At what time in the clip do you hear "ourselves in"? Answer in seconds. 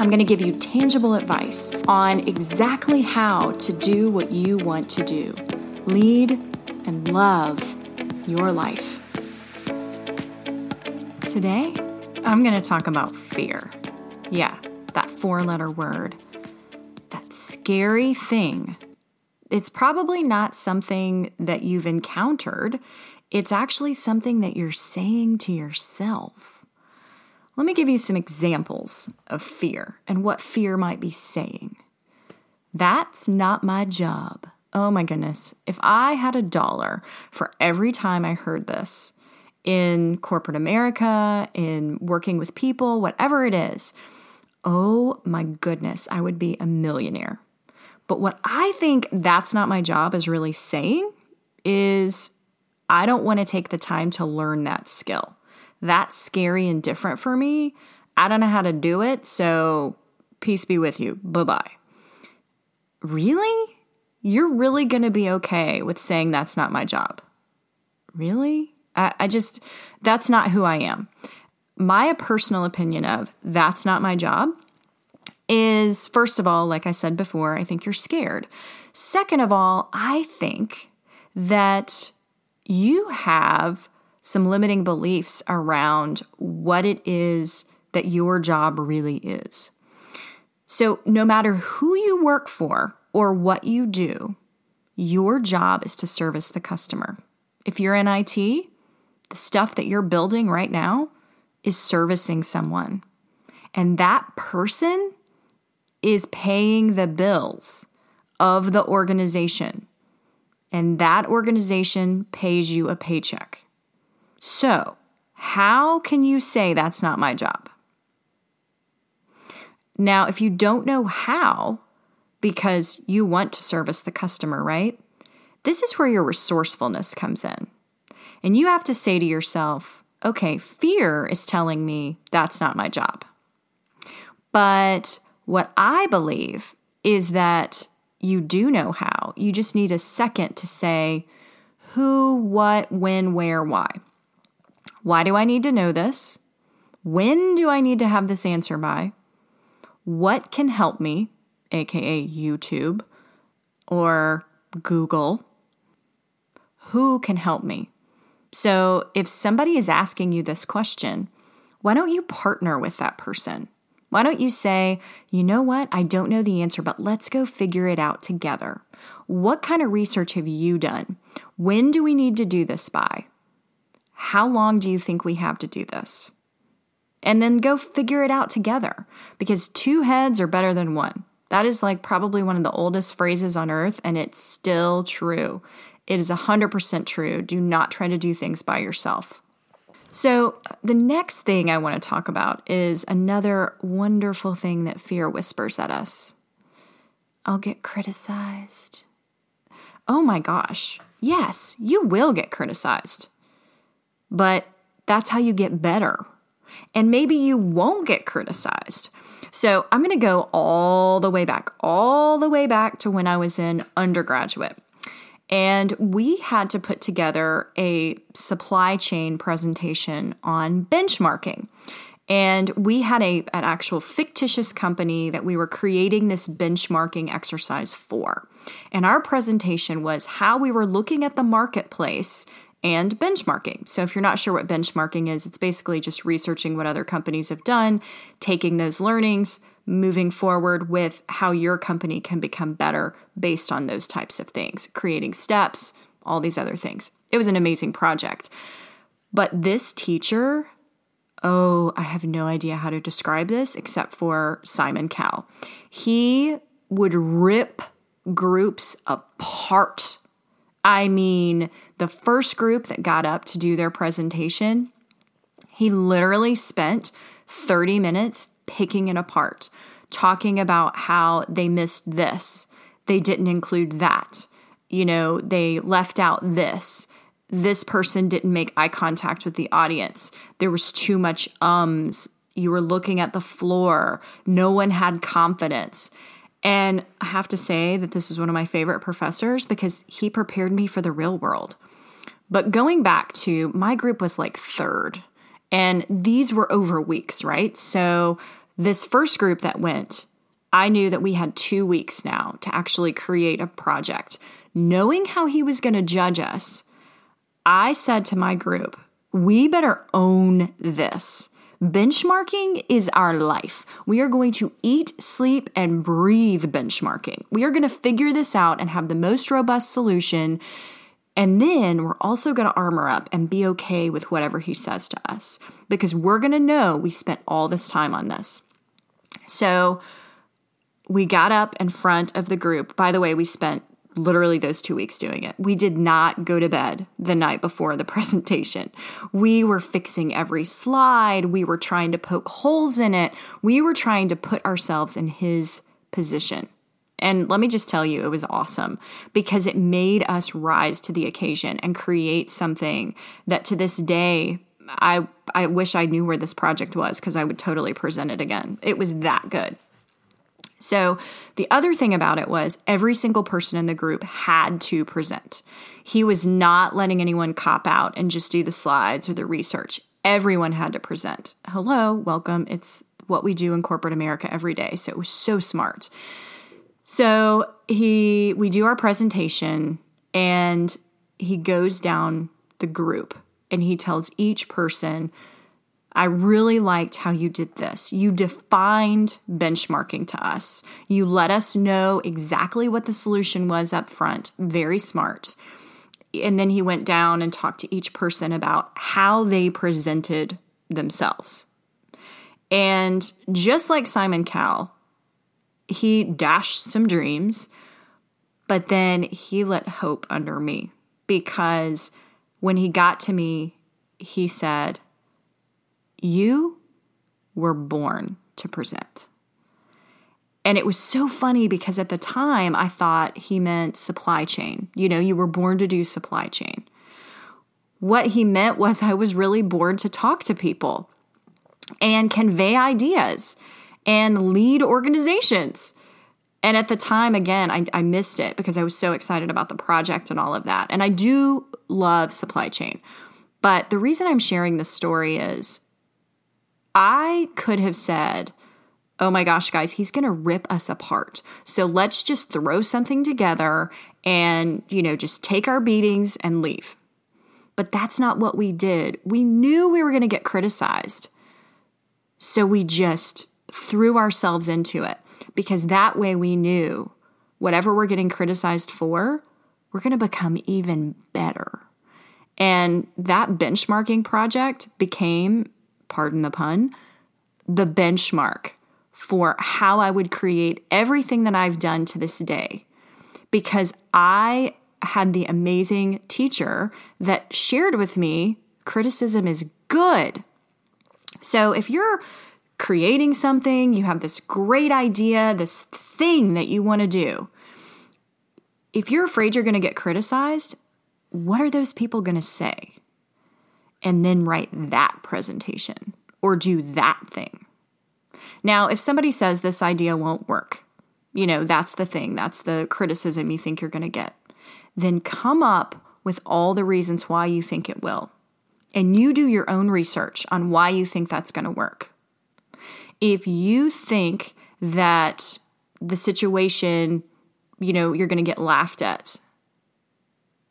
344.64-345.28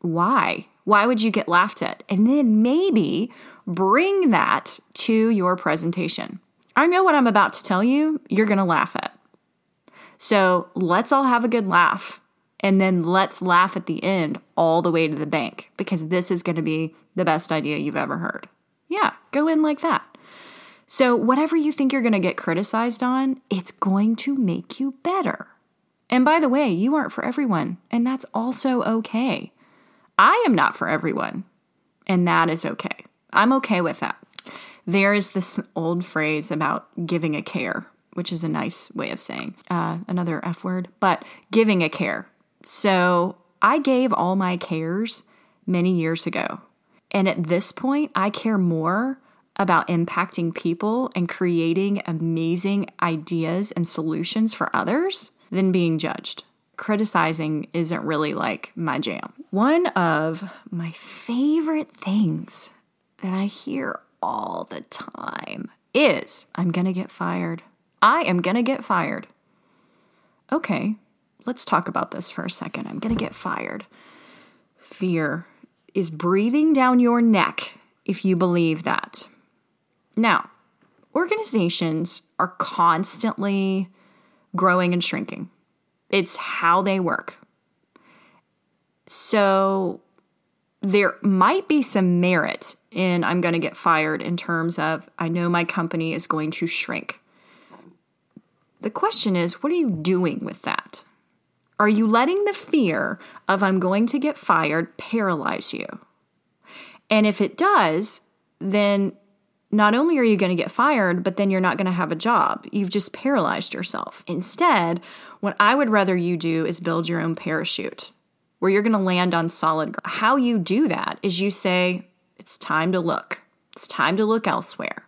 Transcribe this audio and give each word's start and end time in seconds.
why? 0.00 0.66
Why 0.84 1.06
would 1.06 1.22
you 1.22 1.30
get 1.30 1.48
laughed 1.48 1.82
at? 1.82 2.02
And 2.08 2.26
then 2.26 2.62
maybe 2.62 3.32
bring 3.66 4.30
that 4.30 4.78
to 4.94 5.30
your 5.30 5.56
presentation. 5.56 6.40
I 6.76 6.86
know 6.86 7.04
what 7.04 7.14
I'm 7.14 7.26
about 7.26 7.52
to 7.54 7.62
tell 7.62 7.84
you, 7.84 8.20
you're 8.28 8.46
going 8.46 8.58
to 8.58 8.64
laugh 8.64 8.96
at. 8.96 9.16
So 10.18 10.68
let's 10.74 11.12
all 11.12 11.24
have 11.24 11.44
a 11.44 11.48
good 11.48 11.66
laugh. 11.66 12.20
And 12.60 12.80
then 12.80 13.04
let's 13.04 13.40
laugh 13.40 13.76
at 13.76 13.86
the 13.86 14.04
end 14.04 14.38
all 14.56 14.82
the 14.82 14.90
way 14.90 15.08
to 15.08 15.16
the 15.16 15.26
bank 15.26 15.70
because 15.76 16.08
this 16.08 16.30
is 16.30 16.42
going 16.42 16.56
to 16.56 16.62
be 16.62 16.94
the 17.14 17.24
best 17.24 17.50
idea 17.50 17.78
you've 17.78 17.96
ever 17.96 18.18
heard. 18.18 18.48
Yeah, 18.88 19.12
go 19.30 19.48
in 19.48 19.62
like 19.62 19.80
that. 19.80 20.06
So, 20.86 21.14
whatever 21.14 21.56
you 21.56 21.70
think 21.70 21.92
you're 21.92 22.02
going 22.02 22.12
to 22.12 22.18
get 22.18 22.36
criticized 22.36 23.02
on, 23.02 23.40
it's 23.48 23.70
going 23.70 24.16
to 24.16 24.34
make 24.34 24.80
you 24.80 24.94
better. 25.04 25.46
And 26.10 26.24
by 26.24 26.40
the 26.40 26.48
way, 26.48 26.68
you 26.68 26.96
aren't 26.96 27.12
for 27.12 27.24
everyone, 27.24 27.78
and 27.90 28.04
that's 28.04 28.26
also 28.34 28.82
okay. 28.82 29.52
I 30.22 30.44
am 30.46 30.54
not 30.54 30.76
for 30.76 30.86
everyone, 30.86 31.44
and 32.06 32.28
that 32.28 32.50
is 32.50 32.66
okay. 32.66 33.06
I'm 33.32 33.54
okay 33.54 33.80
with 33.80 34.00
that. 34.00 34.18
There 34.86 35.14
is 35.14 35.30
this 35.30 35.58
old 35.74 36.04
phrase 36.04 36.50
about 36.50 37.06
giving 37.06 37.34
a 37.34 37.40
care, 37.40 37.86
which 38.12 38.30
is 38.30 38.44
a 38.44 38.48
nice 38.48 38.94
way 38.94 39.12
of 39.12 39.18
saying 39.18 39.54
uh, 39.70 40.00
another 40.08 40.44
F 40.44 40.62
word, 40.62 40.88
but 41.00 41.24
giving 41.50 41.82
a 41.82 41.88
care. 41.88 42.28
So 42.66 43.36
I 43.62 43.78
gave 43.78 44.12
all 44.12 44.36
my 44.36 44.58
cares 44.58 45.22
many 45.66 45.94
years 45.94 46.26
ago. 46.26 46.60
And 47.10 47.26
at 47.26 47.44
this 47.44 47.72
point, 47.72 48.10
I 48.14 48.28
care 48.28 48.58
more 48.58 49.20
about 49.56 49.88
impacting 49.88 50.54
people 50.54 51.10
and 51.16 51.30
creating 51.30 52.02
amazing 52.04 52.90
ideas 53.00 53.72
and 53.72 53.88
solutions 53.88 54.52
for 54.52 54.68
others 54.76 55.30
than 55.50 55.72
being 55.72 55.96
judged. 55.96 56.44
Criticizing 56.80 57.68
isn't 57.74 58.04
really 58.04 58.32
like 58.32 58.72
my 58.74 58.98
jam. 58.98 59.34
One 59.50 59.88
of 59.88 60.50
my 60.70 60.92
favorite 60.92 61.92
things 61.92 62.70
that 63.20 63.34
I 63.34 63.44
hear 63.44 64.00
all 64.22 64.66
the 64.70 64.80
time 64.80 65.70
is 65.92 66.46
I'm 66.54 66.70
gonna 66.70 66.94
get 66.94 67.10
fired. 67.10 67.62
I 68.00 68.22
am 68.22 68.40
gonna 68.40 68.62
get 68.62 68.82
fired. 68.82 69.26
Okay, 70.50 70.96
let's 71.44 71.66
talk 71.66 71.86
about 71.86 72.12
this 72.12 72.30
for 72.30 72.46
a 72.46 72.50
second. 72.50 72.86
I'm 72.86 72.98
gonna 72.98 73.14
get 73.14 73.34
fired. 73.34 73.84
Fear 74.78 75.44
is 75.92 76.08
breathing 76.08 76.72
down 76.72 76.98
your 76.98 77.20
neck 77.20 77.74
if 78.06 78.24
you 78.24 78.36
believe 78.36 78.84
that. 78.84 79.28
Now, 80.16 80.48
organizations 81.14 82.22
are 82.38 82.48
constantly 82.48 83.90
growing 84.56 84.94
and 84.94 85.04
shrinking, 85.04 85.50
it's 86.10 86.36
how 86.36 86.82
they 86.82 87.00
work. 87.00 87.38
So, 89.06 90.00
there 90.82 91.16
might 91.22 91.68
be 91.68 91.82
some 91.82 92.20
merit 92.20 92.76
in 92.90 93.22
I'm 93.22 93.40
going 93.40 93.52
to 93.52 93.58
get 93.58 93.76
fired 93.76 94.22
in 94.22 94.36
terms 94.36 94.78
of 94.78 95.08
I 95.18 95.28
know 95.28 95.48
my 95.48 95.64
company 95.64 96.12
is 96.12 96.26
going 96.26 96.50
to 96.52 96.66
shrink. 96.66 97.20
The 98.80 98.90
question 98.90 99.36
is, 99.36 99.62
what 99.62 99.72
are 99.72 99.76
you 99.76 99.90
doing 99.90 100.40
with 100.42 100.62
that? 100.62 101.04
Are 101.78 101.88
you 101.88 102.06
letting 102.06 102.44
the 102.44 102.52
fear 102.52 103.18
of 103.48 103.62
I'm 103.62 103.78
going 103.78 104.06
to 104.08 104.18
get 104.18 104.36
fired 104.36 104.96
paralyze 104.96 105.72
you? 105.72 105.86
And 107.10 107.26
if 107.26 107.40
it 107.40 107.56
does, 107.56 108.22
then 108.58 109.12
not 109.72 109.94
only 109.94 110.18
are 110.18 110.24
you 110.24 110.36
going 110.36 110.54
to 110.54 110.60
get 110.60 110.70
fired, 110.70 111.22
but 111.22 111.36
then 111.36 111.50
you're 111.50 111.60
not 111.60 111.76
going 111.76 111.86
to 111.86 111.92
have 111.92 112.10
a 112.10 112.16
job. 112.16 112.66
You've 112.72 112.90
just 112.90 113.12
paralyzed 113.12 113.72
yourself. 113.72 114.24
Instead, 114.26 115.00
what 115.40 115.56
I 115.60 115.74
would 115.74 115.90
rather 115.90 116.16
you 116.16 116.36
do 116.36 116.66
is 116.66 116.80
build 116.80 117.08
your 117.08 117.20
own 117.20 117.34
parachute 117.34 118.10
where 118.58 118.70
you're 118.70 118.82
going 118.82 118.92
to 118.92 118.98
land 118.98 119.34
on 119.34 119.48
solid 119.48 119.92
ground. 119.92 120.16
How 120.18 120.36
you 120.36 120.58
do 120.58 120.86
that 120.88 121.18
is 121.22 121.40
you 121.40 121.50
say, 121.50 122.06
it's 122.38 122.58
time 122.58 122.92
to 122.92 123.00
look. 123.00 123.40
It's 123.74 123.88
time 123.88 124.16
to 124.18 124.24
look 124.24 124.46
elsewhere. 124.46 125.06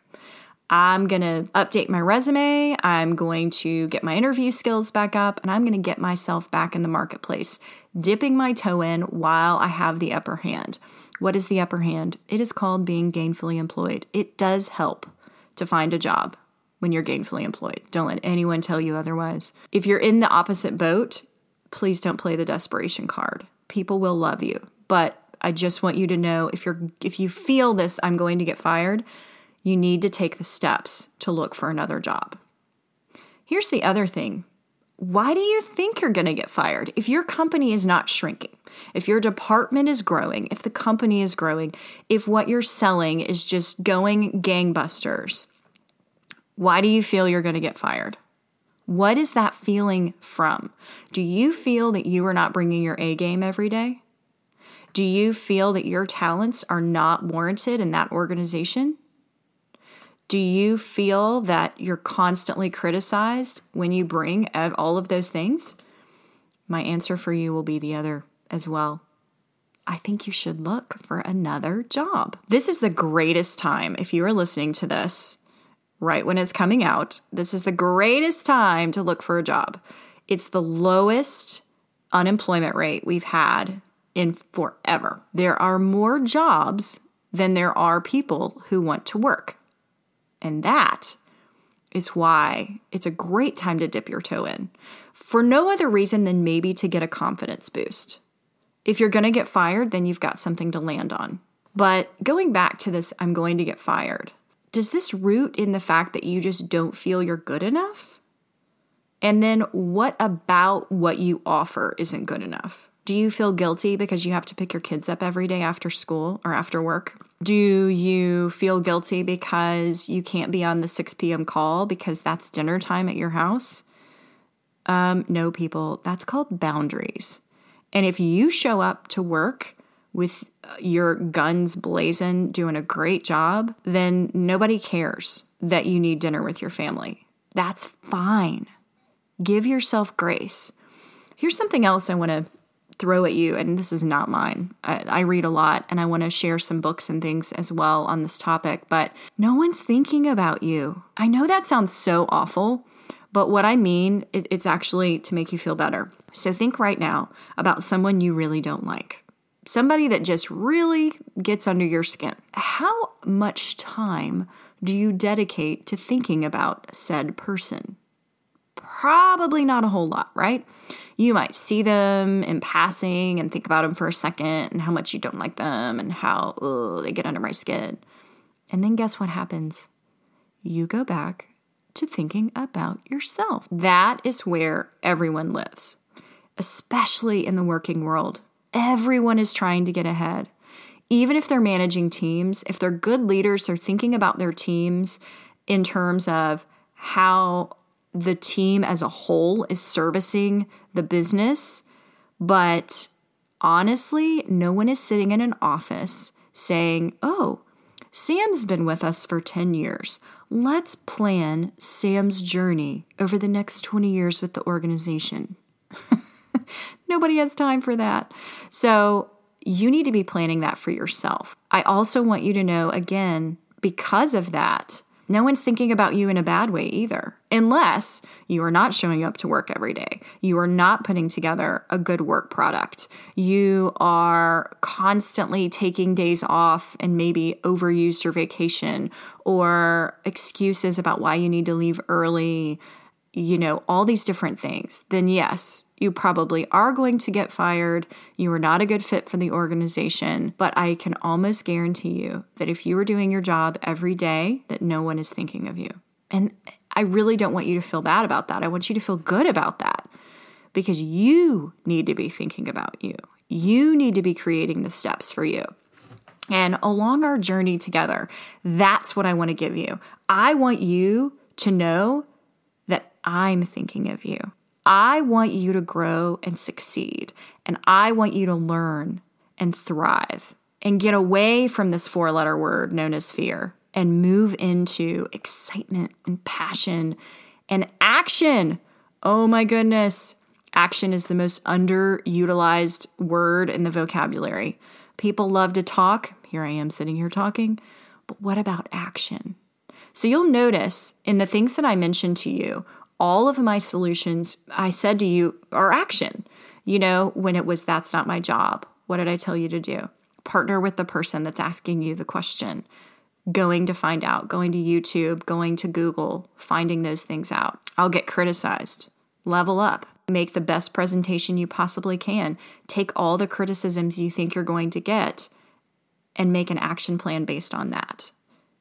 I'm 0.71 1.07
going 1.07 1.21
to 1.21 1.51
update 1.53 1.91
my 1.91 2.01
resume. 2.01 2.75
I'm 2.83 3.15
going 3.15 3.51
to 3.51 3.89
get 3.89 4.03
my 4.03 4.17
interview 4.17 4.51
skills 4.51 4.91
back 4.91 5.15
up, 5.15 5.39
and 5.43 5.51
I'm 5.51 5.63
going 5.63 5.75
to 5.75 5.79
get 5.79 5.99
myself 5.99 6.51
back 6.51 6.75
in 6.75 6.81
the 6.81 6.89
marketplace, 6.89 7.59
dipping 7.99 8.39
my 8.39 8.55
toe 8.55 8.81
in 8.81 9.03
while 9.03 9.59
I 9.59 9.67
have 9.67 9.99
the 9.99 10.15
upper 10.15 10.37
hand. 10.37 10.79
What 11.23 11.37
is 11.37 11.47
the 11.47 11.61
upper 11.61 11.83
hand? 11.83 12.19
It 12.27 12.41
is 12.41 12.51
called 12.51 12.85
being 12.85 13.13
gainfully 13.13 13.57
employed. 13.59 14.07
It 14.13 14.37
does 14.37 14.71
help 14.71 15.07
to 15.55 15.65
find 15.65 15.95
a 15.95 15.99
job 15.99 16.37
when 16.81 16.91
you're 16.91 17.05
gainfully 17.05 17.45
employed. 17.45 17.81
Don't 17.93 18.09
let 18.09 18.19
anyone 18.25 18.61
tell 18.61 18.81
you 18.81 18.97
otherwise. 18.97 19.53
If 19.71 19.87
you're 19.87 20.01
in 20.01 20.19
the 20.19 20.27
opposite 20.27 20.77
boat, 20.77 21.23
please 21.71 22.01
don't 22.01 22.17
play 22.17 22.35
the 22.35 22.45
desperation 22.45 23.07
card. 23.07 23.47
People 23.69 24.01
will 24.01 24.17
love 24.17 24.43
you, 24.43 24.67
but 24.89 25.17
I 25.41 25.53
just 25.53 25.81
want 25.81 25.97
you 25.97 26.09
to 26.09 26.17
know 26.17 26.51
if 26.53 26.67
you're 26.67 26.81
if 27.01 27.21
you 27.21 27.29
feel 27.29 27.73
this 27.73 28.01
I'm 28.03 28.17
going 28.17 28.41
to 28.41 28.45
get 28.45 28.59
fired, 28.59 29.05
you 29.63 29.77
need 29.77 30.03
to 30.03 30.11
take 30.11 30.39
the 30.39 30.45
steps 30.45 31.11
to 31.21 31.31
look 31.31 31.55
for 31.55 31.71
another 31.71 32.01
job. 32.01 32.37
Here's 33.45 33.69
the 33.69 33.85
other 33.85 34.09
thing 34.09 34.43
why 35.03 35.35
do 35.35 35.41
you 35.41 35.61
think 35.63 36.01
you're 36.01 36.13
going 36.13 36.27
to 36.27 36.33
get 36.33 36.49
fired? 36.49 36.93
If 36.95 37.09
your 37.09 37.25
company 37.25 37.73
is 37.73 37.85
not 37.85 38.09
shrinking, 38.09 38.57
if 38.95 39.09
your 39.09 39.19
department 39.19 39.89
is 39.89 40.01
growing, 40.01 40.47
if 40.53 40.63
the 40.63 40.71
company 40.71 41.23
is 41.23 41.35
growing, 41.35 41.75
if 42.09 42.29
what 42.29 42.49
you're 42.49 42.63
selling 42.63 43.19
is 43.19 43.45
just 43.45 43.83
going 43.83 44.41
gangbusters, 44.43 45.47
why 46.55 46.81
do 46.81 46.87
you 46.87 47.03
feel 47.03 47.27
you're 47.27 47.43
going 47.43 47.57
to 47.57 47.61
get 47.61 47.77
fired? 47.77 48.17
What 48.87 49.19
is 49.19 49.33
that 49.33 49.57
feeling 49.57 50.15
from? 50.21 50.71
Do 51.11 51.21
you 51.21 51.53
feel 51.53 51.91
that 51.91 52.07
you 52.07 52.25
are 52.27 52.35
not 52.35 52.53
bringing 52.53 52.85
your 52.85 52.97
A 53.01 53.17
game 53.17 53.43
every 53.43 53.69
day? 53.69 54.03
Do 54.93 55.03
you 55.03 55.33
feel 55.33 55.73
that 55.73 55.85
your 55.85 56.07
talents 56.07 56.65
are 56.69 56.81
not 56.81 57.25
warranted 57.25 57.81
in 57.81 57.91
that 57.91 58.13
organization? 58.13 58.99
Do 60.33 60.39
you 60.39 60.79
feel 60.79 61.43
that 61.43 61.79
you're 61.79 61.99
constantly 61.99 62.71
criticized 62.71 63.61
when 63.73 63.93
you 63.93 64.07
bring 64.07 64.49
all 64.55 64.97
of 64.97 65.09
those 65.09 65.29
things? 65.29 65.75
My 66.67 66.81
answer 66.81 67.19
for 67.19 67.35
you 67.35 67.53
will 67.53 67.63
be 67.63 67.79
the 67.79 67.95
other 67.95 68.25
as 68.51 68.67
well. 68.67 69.03
I 69.87 69.97
think 69.97 70.27
you 70.27 70.33
should 70.33 70.59
look 70.59 70.95
for 70.95 71.19
another 71.19 71.83
job. 71.83 72.39
This 72.49 72.67
is 72.67 72.81
the 72.81 72.89
greatest 72.89 73.59
time, 73.59 73.95
if 73.99 74.15
you 74.15 74.25
are 74.25 74.33
listening 74.33 74.73
to 74.73 74.87
this 74.87 75.37
right 76.01 76.25
when 76.25 76.39
it's 76.39 76.51
coming 76.51 76.83
out, 76.83 77.21
this 77.31 77.53
is 77.53 77.65
the 77.65 77.71
greatest 77.71 78.47
time 78.47 78.91
to 78.93 79.03
look 79.03 79.23
for 79.23 79.39
a 79.39 79.43
job. 79.43 79.79
It's 80.29 80.49
the 80.49 80.63
lowest 80.63 81.61
unemployment 82.11 82.75
rate 82.75 83.07
we've 83.07 83.23
had 83.23 83.83
in 84.15 84.33
forever. 84.33 85.21
There 85.35 85.61
are 85.61 85.79
more 85.79 86.19
jobs 86.21 87.01
than 87.35 87.53
there 87.53 87.77
are 87.77 88.01
people 88.01 88.63
who 88.69 88.81
want 88.81 89.05
to 89.05 89.19
work. 89.19 89.59
And 90.43 90.63
that 90.63 91.17
is 91.93 92.09
why 92.09 92.81
it's 92.91 93.07
a 93.07 93.11
great 93.11 93.57
time 93.57 93.79
to 93.79 93.89
dip 93.89 94.09
your 94.09 94.21
toe 94.21 94.45
in 94.45 94.71
for 95.13 95.43
no 95.43 95.71
other 95.71 95.89
reason 95.89 96.25
than 96.25 96.45
maybe 96.45 96.75
to 96.75 96.89
get 96.89 97.03
a 97.03 97.09
confidence 97.09 97.69
boost. 97.69 98.19
If 98.85 98.99
you're 98.99 99.09
going 99.09 99.23
to 99.23 99.31
get 99.31 99.49
fired, 99.49 99.93
then 99.93 100.05
you've 100.05 100.21
got 100.21 100.41
something 100.41 100.73
to 100.73 100.81
land 100.81 101.13
on. 101.13 101.41
But 101.75 102.13
going 102.23 102.53
back 102.53 102.79
to 102.81 102.91
this, 102.91 103.13
I'm 103.19 103.33
going 103.33 103.57
to 103.59 103.65
get 103.65 103.79
fired, 103.79 104.33
does 104.73 104.91
this 104.91 105.15
root 105.15 105.57
in 105.57 105.73
the 105.73 105.81
fact 105.81 106.13
that 106.15 106.25
you 106.25 106.41
just 106.41 106.69
don't 106.69 106.97
feel 106.97 107.23
you're 107.23 107.37
good 107.37 107.63
enough? 107.63 108.21
And 109.21 109.43
then 109.43 109.61
what 109.71 110.17
about 110.19 110.91
what 110.91 111.19
you 111.19 111.41
offer 111.47 111.95
isn't 111.99 112.25
good 112.25 112.43
enough? 112.43 112.91
Do 113.05 113.15
you 113.15 113.31
feel 113.31 113.53
guilty 113.53 113.97
because 113.97 114.25
you 114.25 114.33
have 114.33 114.47
to 114.47 114.55
pick 114.55 114.73
your 114.73 114.81
kids 114.81 115.09
up 115.09 115.23
every 115.23 115.49
day 115.49 115.61
after 115.63 115.91
school 115.91 116.41
or 116.45 116.55
after 116.55 116.81
work? 116.81 117.27
Do 117.43 117.55
you 117.87 118.51
feel 118.51 118.79
guilty 118.79 119.25
because 119.25 120.09
you 120.09 120.23
can't 120.23 120.53
be 120.53 120.63
on 120.63 120.81
the 120.81 120.89
6 120.89 121.15
p.m. 121.15 121.45
call 121.45 121.87
because 121.87 122.23
that's 122.23 122.49
dinner 122.49 122.79
time 122.79 123.09
at 123.09 123.17
your 123.17 123.31
house? 123.31 123.83
Um, 124.87 125.25
no, 125.29 125.51
people, 125.51 126.01
that's 126.05 126.25
called 126.25 126.61
boundaries. 126.61 127.41
And 127.93 128.07
if 128.07 128.21
you 128.21 128.51
show 128.51 128.81
up 128.81 129.09
to 129.09 129.23
work 129.23 129.77
with 130.13 130.45
uh, 130.63 130.77
your 130.79 131.17
guns 131.17 131.75
blazing, 131.75 132.53
doing 132.53 132.77
a 132.77 132.83
great 132.83 133.25
job, 133.25 133.75
then 133.83 134.31
nobody 134.33 134.79
cares 134.79 135.43
that 135.61 135.87
you 135.87 135.99
need 135.99 136.21
dinner 136.21 136.43
with 136.43 136.61
your 136.61 136.71
family. 136.71 137.27
That's 137.55 137.85
fine. 137.85 138.67
Give 139.43 139.67
yourself 139.67 140.17
grace. 140.17 140.71
Here's 141.35 141.57
something 141.57 141.85
else 141.85 142.09
I 142.09 142.15
want 142.15 142.31
to 142.31 142.47
throw 142.99 143.25
at 143.25 143.35
you, 143.35 143.57
and 143.57 143.79
this 143.79 143.93
is 143.93 144.03
not 144.03 144.29
mine. 144.29 144.75
I, 144.85 145.05
I 145.07 145.21
read 145.21 145.45
a 145.45 145.51
lot 145.51 145.85
and 145.89 146.01
I 146.01 146.07
want 146.07 146.23
to 146.23 146.31
share 146.31 146.59
some 146.59 146.81
books 146.81 147.09
and 147.09 147.21
things 147.21 147.53
as 147.53 147.73
well 147.73 148.05
on 148.05 148.23
this 148.23 148.39
topic, 148.39 148.83
but 148.89 149.13
no 149.39 149.55
one's 149.55 149.81
thinking 149.81 150.27
about 150.27 150.63
you. 150.63 151.03
I 151.17 151.29
know 151.29 151.47
that 151.47 151.67
sounds 151.67 151.93
so 151.93 152.27
awful, 152.29 152.87
but 153.33 153.49
what 153.49 153.65
I 153.65 153.77
mean, 153.77 154.25
it, 154.33 154.47
it's 154.51 154.67
actually 154.67 155.19
to 155.21 155.35
make 155.35 155.53
you 155.53 155.59
feel 155.59 155.75
better. 155.75 156.11
So 156.33 156.53
think 156.53 156.79
right 156.79 156.99
now 156.99 157.31
about 157.57 157.83
someone 157.83 158.21
you 158.21 158.35
really 158.35 158.61
don't 158.61 158.87
like, 158.87 159.25
somebody 159.67 160.09
that 160.09 160.23
just 160.23 160.51
really 160.51 161.13
gets 161.41 161.67
under 161.67 161.85
your 161.85 162.03
skin. 162.03 162.35
How 162.53 163.11
much 163.25 163.77
time 163.77 164.49
do 164.83 164.93
you 164.93 165.13
dedicate 165.13 165.87
to 165.87 165.97
thinking 165.97 166.45
about 166.45 166.95
said 166.95 167.37
person? 167.37 167.97
Probably 168.75 169.65
not 169.65 169.85
a 169.85 169.89
whole 169.89 170.09
lot, 170.09 170.31
right? 170.35 170.67
You 171.17 171.35
might 171.35 171.55
see 171.55 171.83
them 171.83 172.43
in 172.43 172.61
passing 172.61 173.39
and 173.39 173.51
think 173.51 173.67
about 173.67 173.83
them 173.83 173.95
for 173.95 174.09
a 174.09 174.13
second 174.13 174.73
and 174.73 174.81
how 174.81 174.93
much 174.93 175.13
you 175.13 175.21
don't 175.21 175.39
like 175.39 175.57
them 175.57 176.01
and 176.01 176.13
how 176.13 176.55
ugh, 176.63 177.03
they 177.03 177.13
get 177.13 177.27
under 177.27 177.41
my 177.41 177.53
skin. 177.53 177.99
And 178.71 178.83
then 178.83 178.97
guess 178.97 179.21
what 179.21 179.29
happens? 179.29 179.89
You 180.63 180.87
go 180.87 181.05
back 181.05 181.49
to 181.95 182.07
thinking 182.07 182.51
about 182.57 183.01
yourself. 183.11 183.69
That 183.71 184.21
is 184.25 184.47
where 184.47 184.91
everyone 185.03 185.53
lives, 185.53 185.97
especially 186.57 187.47
in 187.47 187.57
the 187.57 187.65
working 187.65 188.05
world. 188.05 188.41
Everyone 188.73 189.39
is 189.39 189.53
trying 189.53 189.85
to 189.85 189.93
get 189.93 190.07
ahead. 190.07 190.49
Even 191.11 191.37
if 191.37 191.47
they're 191.47 191.61
managing 191.61 192.09
teams, 192.09 192.65
if 192.67 192.79
they're 192.79 192.91
good 192.91 193.21
leaders, 193.21 193.67
they're 193.67 193.77
thinking 193.77 194.15
about 194.15 194.39
their 194.39 194.53
teams 194.53 195.21
in 195.67 195.85
terms 195.85 196.27
of 196.27 196.67
how 196.95 197.77
the 198.15 198.35
team 198.35 198.85
as 198.85 199.03
a 199.03 199.09
whole 199.09 199.65
is 199.69 199.81
servicing 199.81 200.67
the 200.95 201.03
business. 201.03 201.83
But 202.39 203.09
honestly, 203.61 204.45
no 204.49 204.73
one 204.73 204.89
is 204.89 205.01
sitting 205.01 205.31
in 205.31 205.41
an 205.41 205.55
office 205.63 206.33
saying, 206.53 207.15
oh, 207.23 207.61
Sam's 208.11 208.67
been 208.67 208.85
with 208.85 209.03
us 209.03 209.25
for 209.25 209.41
10 209.41 209.73
years. 209.73 210.21
Let's 210.51 210.95
plan 210.95 211.73
Sam's 211.79 212.43
journey 212.43 213.07
over 213.19 213.39
the 213.39 213.49
next 213.49 213.83
20 213.83 214.11
years 214.11 214.43
with 214.43 214.53
the 214.53 214.67
organization. 214.67 215.57
Nobody 217.09 217.39
has 217.39 217.55
time 217.55 217.81
for 217.81 217.97
that. 217.97 218.33
So 218.69 219.31
you 219.65 219.91
need 219.91 220.05
to 220.05 220.13
be 220.13 220.25
planning 220.25 220.61
that 220.61 220.77
for 220.77 220.91
yourself. 220.91 221.57
I 221.71 221.83
also 221.83 222.21
want 222.21 222.43
you 222.43 222.53
to 222.53 222.65
know 222.65 222.91
again, 222.91 223.57
because 223.81 224.35
of 224.35 224.53
that, 224.53 225.03
no 225.33 225.43
one's 225.43 225.63
thinking 225.63 225.91
about 225.91 226.15
you 226.15 226.29
in 226.29 226.37
a 226.37 226.43
bad 226.43 226.71
way 226.71 226.87
either, 226.87 227.35
unless 227.51 228.23
you 228.47 228.63
are 228.63 228.71
not 228.71 228.95
showing 228.95 229.25
up 229.25 229.37
to 229.39 229.49
work 229.49 229.73
every 229.75 229.95
day. 229.95 230.21
You 230.41 230.59
are 230.59 230.67
not 230.67 231.05
putting 231.05 231.29
together 231.29 231.85
a 231.91 231.99
good 231.99 232.21
work 232.21 232.51
product. 232.51 233.09
You 233.35 233.93
are 233.97 234.71
constantly 234.83 235.69
taking 235.69 236.15
days 236.15 236.45
off 236.47 236.97
and 237.01 237.17
maybe 237.17 237.59
overused 237.65 238.25
your 238.25 238.33
vacation 238.33 239.11
or 239.45 240.21
excuses 240.25 240.99
about 240.99 241.21
why 241.21 241.35
you 241.35 241.49
need 241.49 241.67
to 241.67 241.75
leave 241.75 242.01
early, 242.09 242.79
you 243.33 243.57
know, 243.59 243.83
all 243.89 244.05
these 244.05 244.25
different 244.25 244.61
things. 244.61 245.05
Then, 245.09 245.27
yes, 245.29 245.85
you 245.97 246.13
probably 246.13 246.69
are 246.71 246.93
going 246.93 247.19
to 247.19 247.31
get 247.31 247.51
fired. 247.51 248.07
You 248.37 248.53
are 248.53 248.59
not 248.59 248.83
a 248.83 248.87
good 248.87 249.05
fit 249.05 249.29
for 249.29 249.39
the 249.39 249.51
organization. 249.51 250.53
But 250.59 250.75
I 250.77 250.97
can 250.97 251.15
almost 251.23 251.65
guarantee 251.65 252.23
you 252.23 252.45
that 252.57 252.69
if 252.69 252.85
you 252.85 252.99
are 252.99 253.05
doing 253.05 253.31
your 253.31 253.41
job 253.41 253.79
every 253.83 254.15
day, 254.15 254.63
that 254.69 254.83
no 254.83 255.03
one 255.03 255.19
is 255.19 255.31
thinking 255.31 255.67
of 255.67 255.79
you. 255.79 255.89
And 256.31 256.55
I 256.95 257.03
really 257.03 257.37
don't 257.37 257.53
want 257.53 257.67
you 257.67 257.75
to 257.75 257.87
feel 257.87 258.03
bad 258.03 258.25
about 258.25 258.49
that. 258.49 258.63
I 258.63 258.69
want 258.69 258.89
you 258.89 258.95
to 258.95 259.01
feel 259.01 259.17
good 259.17 259.47
about 259.47 259.79
that 259.79 260.09
because 260.73 261.01
you 261.01 261.73
need 261.87 262.07
to 262.07 262.15
be 262.15 262.29
thinking 262.29 262.69
about 262.69 262.97
you. 263.03 263.15
You 263.49 263.97
need 263.97 264.15
to 264.15 264.23
be 264.23 264.35
creating 264.35 264.83
the 264.83 264.91
steps 264.91 265.31
for 265.31 265.45
you. 265.45 265.65
And 266.51 266.79
along 266.83 267.25
our 267.25 267.39
journey 267.39 267.79
together, 267.79 268.29
that's 268.65 269.15
what 269.15 269.27
I 269.27 269.35
want 269.35 269.49
to 269.49 269.55
give 269.55 269.77
you. 269.77 270.01
I 270.29 270.55
want 270.55 270.81
you 270.81 271.39
to 271.57 271.71
know 271.71 272.25
I'm 273.25 273.63
thinking 273.63 274.11
of 274.11 274.25
you. 274.25 274.39
I 274.85 275.21
want 275.21 275.53
you 275.53 275.73
to 275.73 275.81
grow 275.81 276.41
and 276.43 276.59
succeed, 276.59 277.33
and 277.65 277.79
I 277.85 278.13
want 278.13 278.33
you 278.33 278.47
to 278.47 278.55
learn 278.55 279.21
and 279.59 279.75
thrive 279.75 280.55
and 280.81 281.01
get 281.01 281.15
away 281.15 281.69
from 281.69 281.91
this 281.91 282.09
four 282.09 282.33
letter 282.33 282.57
word 282.57 282.93
known 282.93 283.15
as 283.15 283.31
fear 283.31 283.75
and 283.95 284.21
move 284.21 284.57
into 284.59 285.29
excitement 285.33 286.13
and 286.27 286.45
passion 286.45 287.17
and 287.69 287.87
action. 288.01 288.81
Oh 289.23 289.47
my 289.47 289.65
goodness. 289.65 290.35
Action 290.75 291.13
is 291.13 291.27
the 291.27 291.35
most 291.35 291.63
underutilized 291.65 293.07
word 293.19 293.71
in 293.71 293.85
the 293.85 293.91
vocabulary. 293.91 294.81
People 295.17 295.49
love 295.49 295.75
to 295.75 295.83
talk. 295.83 296.33
Here 296.49 296.65
I 296.65 296.71
am 296.71 296.91
sitting 296.91 297.17
here 297.17 297.29
talking. 297.29 297.79
But 298.27 298.41
what 298.41 298.59
about 298.59 298.89
action? 298.91 299.55
So 300.13 300.29
you'll 300.29 300.51
notice 300.51 301.15
in 301.25 301.39
the 301.39 301.47
things 301.47 301.77
that 301.77 301.85
I 301.85 301.95
mentioned 301.95 302.37
to 302.39 302.51
you 302.51 302.85
all 303.23 303.47
of 303.47 303.57
my 303.57 303.79
solutions, 303.79 304.57
I 304.69 304.91
said 304.91 305.21
to 305.21 305.25
you, 305.25 305.55
are 305.71 305.93
action. 305.93 306.45
You 306.85 306.99
know, 306.99 307.31
when 307.35 307.55
it 307.55 307.65
was, 307.65 307.85
that's 307.85 308.13
not 308.13 308.27
my 308.27 308.41
job. 308.41 308.85
What 309.07 309.19
did 309.19 309.29
I 309.29 309.37
tell 309.37 309.57
you 309.57 309.69
to 309.69 309.79
do? 309.79 310.09
Partner 310.43 310.81
with 310.81 310.97
the 310.97 311.05
person 311.05 311.45
that's 311.45 311.61
asking 311.61 312.03
you 312.03 312.17
the 312.17 312.25
question, 312.25 312.85
going 313.53 313.87
to 313.87 313.95
find 313.95 314.25
out, 314.25 314.49
going 314.49 314.73
to 314.73 314.79
YouTube, 314.79 315.47
going 315.47 315.77
to 315.77 315.87
Google, 315.87 316.51
finding 316.57 317.03
those 317.03 317.23
things 317.23 317.53
out. 317.53 317.91
I'll 317.97 318.09
get 318.09 318.27
criticized. 318.27 319.09
Level 319.45 319.79
up. 319.79 320.05
Make 320.29 320.53
the 320.53 320.61
best 320.61 320.93
presentation 320.93 321.57
you 321.57 321.69
possibly 321.69 322.19
can. 322.19 322.59
Take 322.89 323.13
all 323.15 323.39
the 323.39 323.47
criticisms 323.47 324.19
you 324.19 324.33
think 324.33 324.57
you're 324.57 324.65
going 324.65 324.91
to 324.91 325.01
get 325.01 325.49
and 326.35 326.53
make 326.53 326.71
an 326.71 326.79
action 326.79 327.19
plan 327.19 327.45
based 327.45 327.73
on 327.73 327.91
that. 327.91 328.33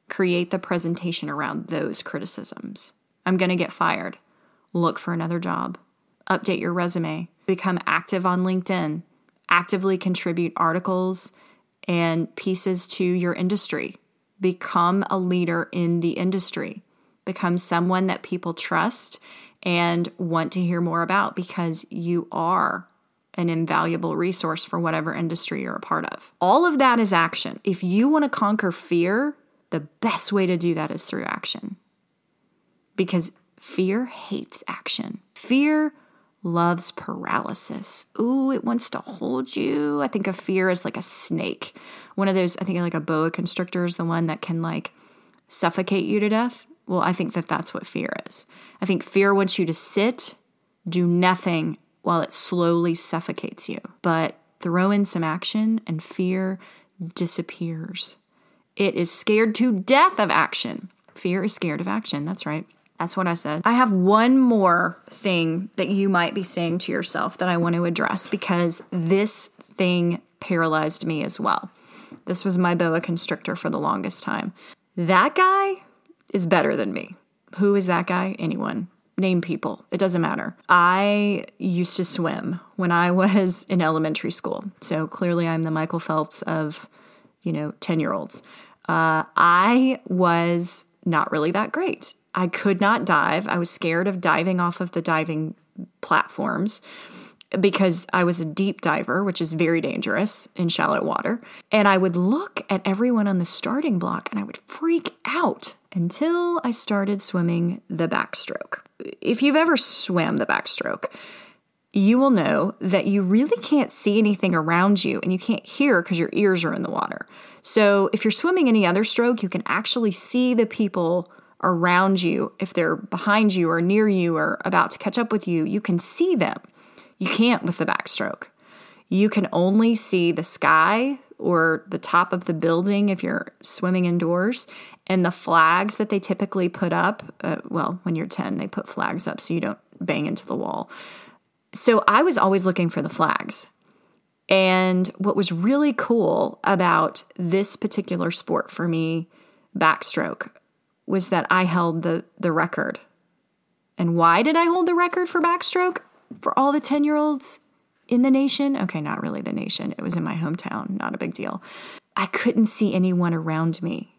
Create 0.08 0.50
the 0.50 0.58
presentation 0.58 1.30
around 1.30 1.68
those 1.68 2.02
criticisms. 2.02 2.92
I'm 3.24 3.36
going 3.36 3.50
to 3.50 3.56
get 3.56 3.70
fired 3.70 4.18
look 4.72 4.98
for 4.98 5.12
another 5.12 5.38
job, 5.38 5.78
update 6.28 6.60
your 6.60 6.72
resume, 6.72 7.28
become 7.46 7.78
active 7.86 8.24
on 8.24 8.44
LinkedIn, 8.44 9.02
actively 9.48 9.98
contribute 9.98 10.52
articles 10.56 11.32
and 11.88 12.34
pieces 12.36 12.86
to 12.86 13.04
your 13.04 13.34
industry, 13.34 13.96
become 14.40 15.04
a 15.10 15.18
leader 15.18 15.68
in 15.72 16.00
the 16.00 16.12
industry, 16.12 16.82
become 17.24 17.58
someone 17.58 18.06
that 18.06 18.22
people 18.22 18.54
trust 18.54 19.18
and 19.62 20.10
want 20.18 20.52
to 20.52 20.60
hear 20.60 20.80
more 20.80 21.02
about 21.02 21.36
because 21.36 21.86
you 21.90 22.26
are 22.32 22.88
an 23.34 23.48
invaluable 23.48 24.16
resource 24.16 24.64
for 24.64 24.78
whatever 24.78 25.14
industry 25.14 25.62
you're 25.62 25.76
a 25.76 25.80
part 25.80 26.04
of. 26.06 26.32
All 26.40 26.66
of 26.66 26.78
that 26.78 26.98
is 26.98 27.12
action. 27.12 27.60
If 27.64 27.82
you 27.82 28.08
want 28.08 28.24
to 28.24 28.28
conquer 28.28 28.72
fear, 28.72 29.36
the 29.70 29.80
best 29.80 30.32
way 30.32 30.46
to 30.46 30.56
do 30.56 30.74
that 30.74 30.90
is 30.90 31.04
through 31.04 31.24
action. 31.24 31.76
Because 32.94 33.32
Fear 33.62 34.06
hates 34.06 34.64
action. 34.66 35.20
Fear 35.36 35.94
loves 36.42 36.90
paralysis. 36.90 38.06
Ooh, 38.18 38.50
it 38.50 38.64
wants 38.64 38.90
to 38.90 38.98
hold 38.98 39.54
you. 39.54 40.02
I 40.02 40.08
think 40.08 40.26
of 40.26 40.34
fear 40.34 40.68
as 40.68 40.84
like 40.84 40.96
a 40.96 41.02
snake. 41.02 41.76
One 42.16 42.26
of 42.26 42.34
those, 42.34 42.56
I 42.56 42.64
think 42.64 42.80
like 42.80 42.92
a 42.92 42.98
boa 42.98 43.30
constrictor 43.30 43.84
is 43.84 43.96
the 43.96 44.04
one 44.04 44.26
that 44.26 44.42
can 44.42 44.62
like 44.62 44.90
suffocate 45.46 46.04
you 46.04 46.18
to 46.18 46.28
death. 46.28 46.66
Well, 46.88 47.02
I 47.02 47.12
think 47.12 47.34
that 47.34 47.46
that's 47.46 47.72
what 47.72 47.86
fear 47.86 48.12
is. 48.28 48.46
I 48.80 48.84
think 48.84 49.04
fear 49.04 49.32
wants 49.32 49.60
you 49.60 49.66
to 49.66 49.74
sit, 49.74 50.34
do 50.88 51.06
nothing 51.06 51.78
while 52.02 52.20
it 52.20 52.32
slowly 52.32 52.96
suffocates 52.96 53.68
you. 53.68 53.78
But 54.02 54.38
throw 54.58 54.90
in 54.90 55.04
some 55.04 55.22
action 55.22 55.80
and 55.86 56.02
fear 56.02 56.58
disappears. 57.14 58.16
It 58.74 58.96
is 58.96 59.12
scared 59.12 59.54
to 59.54 59.70
death 59.70 60.18
of 60.18 60.32
action. 60.32 60.90
Fear 61.14 61.44
is 61.44 61.54
scared 61.54 61.80
of 61.80 61.86
action. 61.86 62.24
That's 62.24 62.44
right. 62.44 62.66
That's 62.98 63.16
what 63.16 63.26
I 63.26 63.34
said. 63.34 63.62
I 63.64 63.72
have 63.72 63.90
one 63.92 64.38
more 64.38 64.98
thing 65.10 65.70
that 65.76 65.88
you 65.88 66.08
might 66.08 66.34
be 66.34 66.44
saying 66.44 66.78
to 66.78 66.92
yourself 66.92 67.38
that 67.38 67.48
I 67.48 67.56
want 67.56 67.74
to 67.74 67.84
address 67.84 68.26
because 68.26 68.82
this 68.90 69.48
thing 69.48 70.22
paralyzed 70.40 71.04
me 71.04 71.24
as 71.24 71.40
well. 71.40 71.70
This 72.26 72.44
was 72.44 72.58
my 72.58 72.74
boa 72.74 73.00
constrictor 73.00 73.56
for 73.56 73.70
the 73.70 73.78
longest 73.78 74.22
time. 74.22 74.52
That 74.96 75.34
guy 75.34 75.82
is 76.32 76.46
better 76.46 76.76
than 76.76 76.92
me. 76.92 77.16
Who 77.56 77.74
is 77.74 77.86
that 77.86 78.06
guy? 78.06 78.36
Anyone. 78.38 78.88
Name 79.18 79.40
people. 79.40 79.84
It 79.90 79.98
doesn't 79.98 80.22
matter. 80.22 80.56
I 80.68 81.44
used 81.58 81.96
to 81.96 82.04
swim 82.04 82.60
when 82.76 82.90
I 82.92 83.10
was 83.22 83.64
in 83.68 83.82
elementary 83.82 84.30
school. 84.30 84.64
So 84.80 85.06
clearly 85.06 85.46
I'm 85.46 85.62
the 85.62 85.70
Michael 85.70 86.00
Phelps 86.00 86.42
of, 86.42 86.88
you 87.42 87.52
know, 87.52 87.72
10 87.80 88.00
year 88.00 88.12
olds. 88.12 88.42
Uh, 88.88 89.24
I 89.36 90.00
was 90.06 90.86
not 91.04 91.30
really 91.30 91.50
that 91.52 91.72
great. 91.72 92.14
I 92.34 92.46
could 92.46 92.80
not 92.80 93.04
dive. 93.04 93.46
I 93.46 93.58
was 93.58 93.70
scared 93.70 94.08
of 94.08 94.20
diving 94.20 94.60
off 94.60 94.80
of 94.80 94.92
the 94.92 95.02
diving 95.02 95.54
platforms 96.00 96.82
because 97.60 98.06
I 98.12 98.24
was 98.24 98.40
a 98.40 98.44
deep 98.44 98.80
diver, 98.80 99.22
which 99.22 99.40
is 99.40 99.52
very 99.52 99.80
dangerous 99.80 100.48
in 100.56 100.68
shallow 100.68 101.02
water. 101.02 101.40
And 101.70 101.86
I 101.86 101.98
would 101.98 102.16
look 102.16 102.64
at 102.70 102.80
everyone 102.84 103.28
on 103.28 103.38
the 103.38 103.44
starting 103.44 103.98
block 103.98 104.28
and 104.30 104.40
I 104.40 104.44
would 104.44 104.56
freak 104.58 105.14
out 105.24 105.74
until 105.94 106.60
I 106.64 106.70
started 106.70 107.20
swimming 107.20 107.82
the 107.90 108.08
backstroke. 108.08 108.80
If 109.20 109.42
you've 109.42 109.56
ever 109.56 109.76
swam 109.76 110.38
the 110.38 110.46
backstroke, 110.46 111.06
you 111.92 112.18
will 112.18 112.30
know 112.30 112.74
that 112.80 113.06
you 113.06 113.20
really 113.20 113.60
can't 113.62 113.92
see 113.92 114.16
anything 114.16 114.54
around 114.54 115.04
you 115.04 115.20
and 115.22 115.30
you 115.30 115.38
can't 115.38 115.64
hear 115.66 116.00
because 116.00 116.18
your 116.18 116.30
ears 116.32 116.64
are 116.64 116.72
in 116.72 116.82
the 116.82 116.90
water. 116.90 117.26
So 117.60 118.08
if 118.14 118.24
you're 118.24 118.32
swimming 118.32 118.68
any 118.68 118.86
other 118.86 119.04
stroke, 119.04 119.42
you 119.42 119.50
can 119.50 119.62
actually 119.66 120.12
see 120.12 120.54
the 120.54 120.64
people 120.64 121.30
around 121.62 122.22
you, 122.22 122.52
if 122.58 122.74
they're 122.74 122.96
behind 122.96 123.54
you 123.54 123.70
or 123.70 123.80
near 123.80 124.08
you 124.08 124.36
or 124.36 124.60
about 124.64 124.90
to 124.92 124.98
catch 124.98 125.18
up 125.18 125.32
with 125.32 125.46
you, 125.46 125.64
you 125.64 125.80
can 125.80 125.98
see 125.98 126.34
them. 126.34 126.58
You 127.18 127.28
can't 127.28 127.62
with 127.62 127.78
the 127.78 127.86
backstroke. 127.86 128.48
You 129.08 129.28
can 129.28 129.46
only 129.52 129.94
see 129.94 130.32
the 130.32 130.44
sky 130.44 131.18
or 131.38 131.84
the 131.88 131.98
top 131.98 132.32
of 132.32 132.46
the 132.46 132.54
building 132.54 133.08
if 133.08 133.22
you're 133.22 133.48
swimming 133.62 134.06
indoors 134.06 134.66
and 135.06 135.24
the 135.24 135.30
flags 135.30 135.96
that 135.96 136.08
they 136.08 136.18
typically 136.18 136.68
put 136.68 136.92
up. 136.92 137.22
Uh, 137.42 137.56
well, 137.68 138.00
when 138.04 138.16
you're 138.16 138.26
10, 138.26 138.56
they 138.56 138.66
put 138.66 138.88
flags 138.88 139.26
up 139.26 139.40
so 139.40 139.52
you 139.52 139.60
don't 139.60 139.78
bang 140.00 140.26
into 140.26 140.46
the 140.46 140.56
wall. 140.56 140.88
So 141.74 142.04
I 142.06 142.22
was 142.22 142.38
always 142.38 142.64
looking 142.64 142.88
for 142.88 143.02
the 143.02 143.08
flags. 143.08 143.66
And 144.48 145.08
what 145.18 145.36
was 145.36 145.52
really 145.52 145.92
cool 145.92 146.58
about 146.64 147.24
this 147.36 147.76
particular 147.76 148.30
sport 148.30 148.70
for 148.70 148.86
me, 148.86 149.28
backstroke, 149.76 150.50
was 151.06 151.28
that 151.28 151.46
I 151.50 151.64
held 151.64 152.02
the, 152.02 152.24
the 152.38 152.52
record. 152.52 153.00
And 153.98 154.16
why 154.16 154.42
did 154.42 154.56
I 154.56 154.64
hold 154.64 154.86
the 154.86 154.94
record 154.94 155.28
for 155.28 155.40
backstroke 155.40 155.98
for 156.40 156.58
all 156.58 156.72
the 156.72 156.80
10 156.80 157.04
year 157.04 157.16
olds 157.16 157.60
in 158.08 158.22
the 158.22 158.30
nation? 158.30 158.76
Okay, 158.76 159.00
not 159.00 159.22
really 159.22 159.42
the 159.42 159.52
nation. 159.52 159.92
It 159.92 160.02
was 160.02 160.16
in 160.16 160.22
my 160.22 160.34
hometown, 160.34 160.98
not 160.98 161.14
a 161.14 161.18
big 161.18 161.34
deal. 161.34 161.62
I 162.16 162.26
couldn't 162.26 162.66
see 162.66 162.94
anyone 162.94 163.34
around 163.34 163.82
me. 163.82 164.16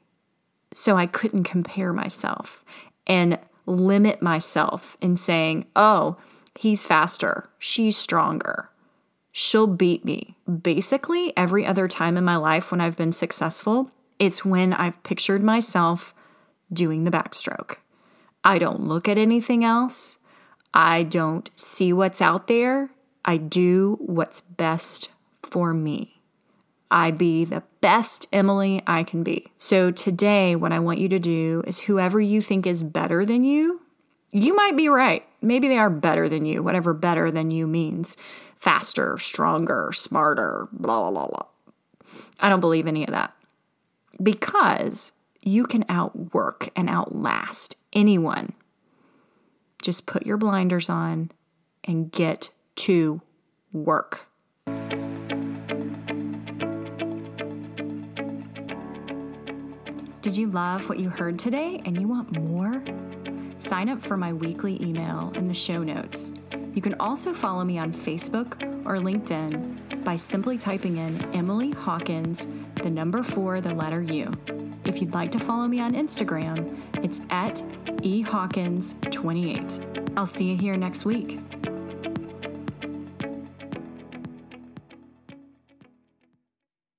So 0.73 0.97
I 0.97 1.05
couldn't 1.05 1.43
compare 1.43 1.93
myself 1.93 2.63
and 3.05 3.37
limit 3.65 4.21
myself 4.21 4.97
in 5.01 5.15
saying, 5.15 5.67
oh, 5.75 6.17
he's 6.57 6.85
faster, 6.85 7.49
she's 7.59 7.95
stronger, 7.95 8.69
she'll 9.31 9.67
beat 9.67 10.03
me. 10.03 10.35
Basically, 10.61 11.35
every 11.37 11.65
other 11.65 11.87
time 11.87 12.17
in 12.17 12.23
my 12.23 12.35
life 12.35 12.71
when 12.71 12.81
I've 12.81 12.97
been 12.97 13.13
successful, 13.13 13.91
it's 14.19 14.43
when 14.43 14.73
I've 14.73 15.01
pictured 15.03 15.43
myself 15.43 16.13
doing 16.73 17.03
the 17.03 17.11
backstroke. 17.11 17.75
I 18.43 18.59
don't 18.59 18.81
look 18.81 19.07
at 19.07 19.17
anything 19.17 19.63
else. 19.63 20.17
I 20.73 21.03
don't 21.03 21.49
see 21.55 21.93
what's 21.93 22.21
out 22.21 22.47
there 22.47 22.89
I 23.25 23.37
do 23.37 23.97
what's 24.01 24.41
best 24.41 25.09
for 25.41 25.73
me. 25.73 26.21
I 26.91 27.11
be 27.11 27.45
the 27.45 27.63
best 27.81 28.27
Emily 28.31 28.81
I 28.85 29.03
can 29.03 29.23
be. 29.23 29.51
So 29.57 29.91
today, 29.91 30.55
what 30.55 30.71
I 30.71 30.79
want 30.79 30.99
you 30.99 31.09
to 31.09 31.19
do 31.19 31.63
is 31.65 31.81
whoever 31.81 32.19
you 32.21 32.41
think 32.41 32.67
is 32.67 32.83
better 32.83 33.25
than 33.25 33.43
you, 33.43 33.81
you 34.31 34.55
might 34.55 34.75
be 34.75 34.89
right. 34.89 35.23
Maybe 35.41 35.67
they 35.67 35.77
are 35.77 35.89
better 35.89 36.27
than 36.27 36.45
you, 36.45 36.61
whatever 36.61 36.93
better 36.93 37.31
than 37.31 37.49
you 37.49 37.65
means 37.65 38.17
faster, 38.55 39.17
stronger, 39.17 39.91
smarter, 39.93 40.67
blah, 40.71 41.09
blah, 41.09 41.11
blah, 41.11 41.27
blah. 41.27 41.45
I 42.39 42.49
don't 42.49 42.59
believe 42.59 42.87
any 42.87 43.03
of 43.03 43.11
that 43.11 43.33
because 44.21 45.13
you 45.45 45.65
can 45.65 45.85
outwork 45.89 46.69
and 46.75 46.89
outlast 46.89 47.75
anyone. 47.91 48.53
Just 49.81 50.05
put 50.05 50.25
your 50.25 50.37
blinders 50.37 50.89
on 50.89 51.31
and 51.83 52.11
get 52.11 52.49
to 52.75 53.21
work. 53.71 54.27
Did 60.21 60.37
you 60.37 60.47
love 60.47 60.87
what 60.87 60.99
you 60.99 61.09
heard 61.09 61.37
today 61.37 61.81
and 61.85 61.99
you 61.99 62.07
want 62.07 62.39
more? 62.39 62.81
Sign 63.59 63.89
up 63.89 64.01
for 64.01 64.15
my 64.15 64.31
weekly 64.31 64.81
email 64.81 65.33
in 65.35 65.49
the 65.49 65.53
show 65.53 65.83
notes. 65.83 66.31
You 66.73 66.81
can 66.81 66.95
also 66.99 67.33
follow 67.33 67.65
me 67.65 67.77
on 67.77 67.91
Facebook 67.91 68.63
or 68.85 68.95
LinkedIn 68.97 70.03
by 70.05 70.15
simply 70.15 70.57
typing 70.57 70.97
in 70.97 71.21
Emily 71.33 71.71
Hawkins, 71.71 72.47
the 72.81 72.89
number 72.89 73.21
four, 73.21 73.59
the 73.59 73.73
letter 73.73 74.01
U. 74.01 74.31
If 74.85 75.01
you'd 75.01 75.13
like 75.13 75.31
to 75.31 75.39
follow 75.39 75.65
me 75.67 75.79
on 75.79 75.93
Instagram, 75.93 76.77
it's 77.03 77.21
at 77.29 77.55
ehawkins28. 78.03 80.17
I'll 80.17 80.27
see 80.27 80.45
you 80.45 80.57
here 80.57 80.75
next 80.75 81.05
week. 81.05 81.39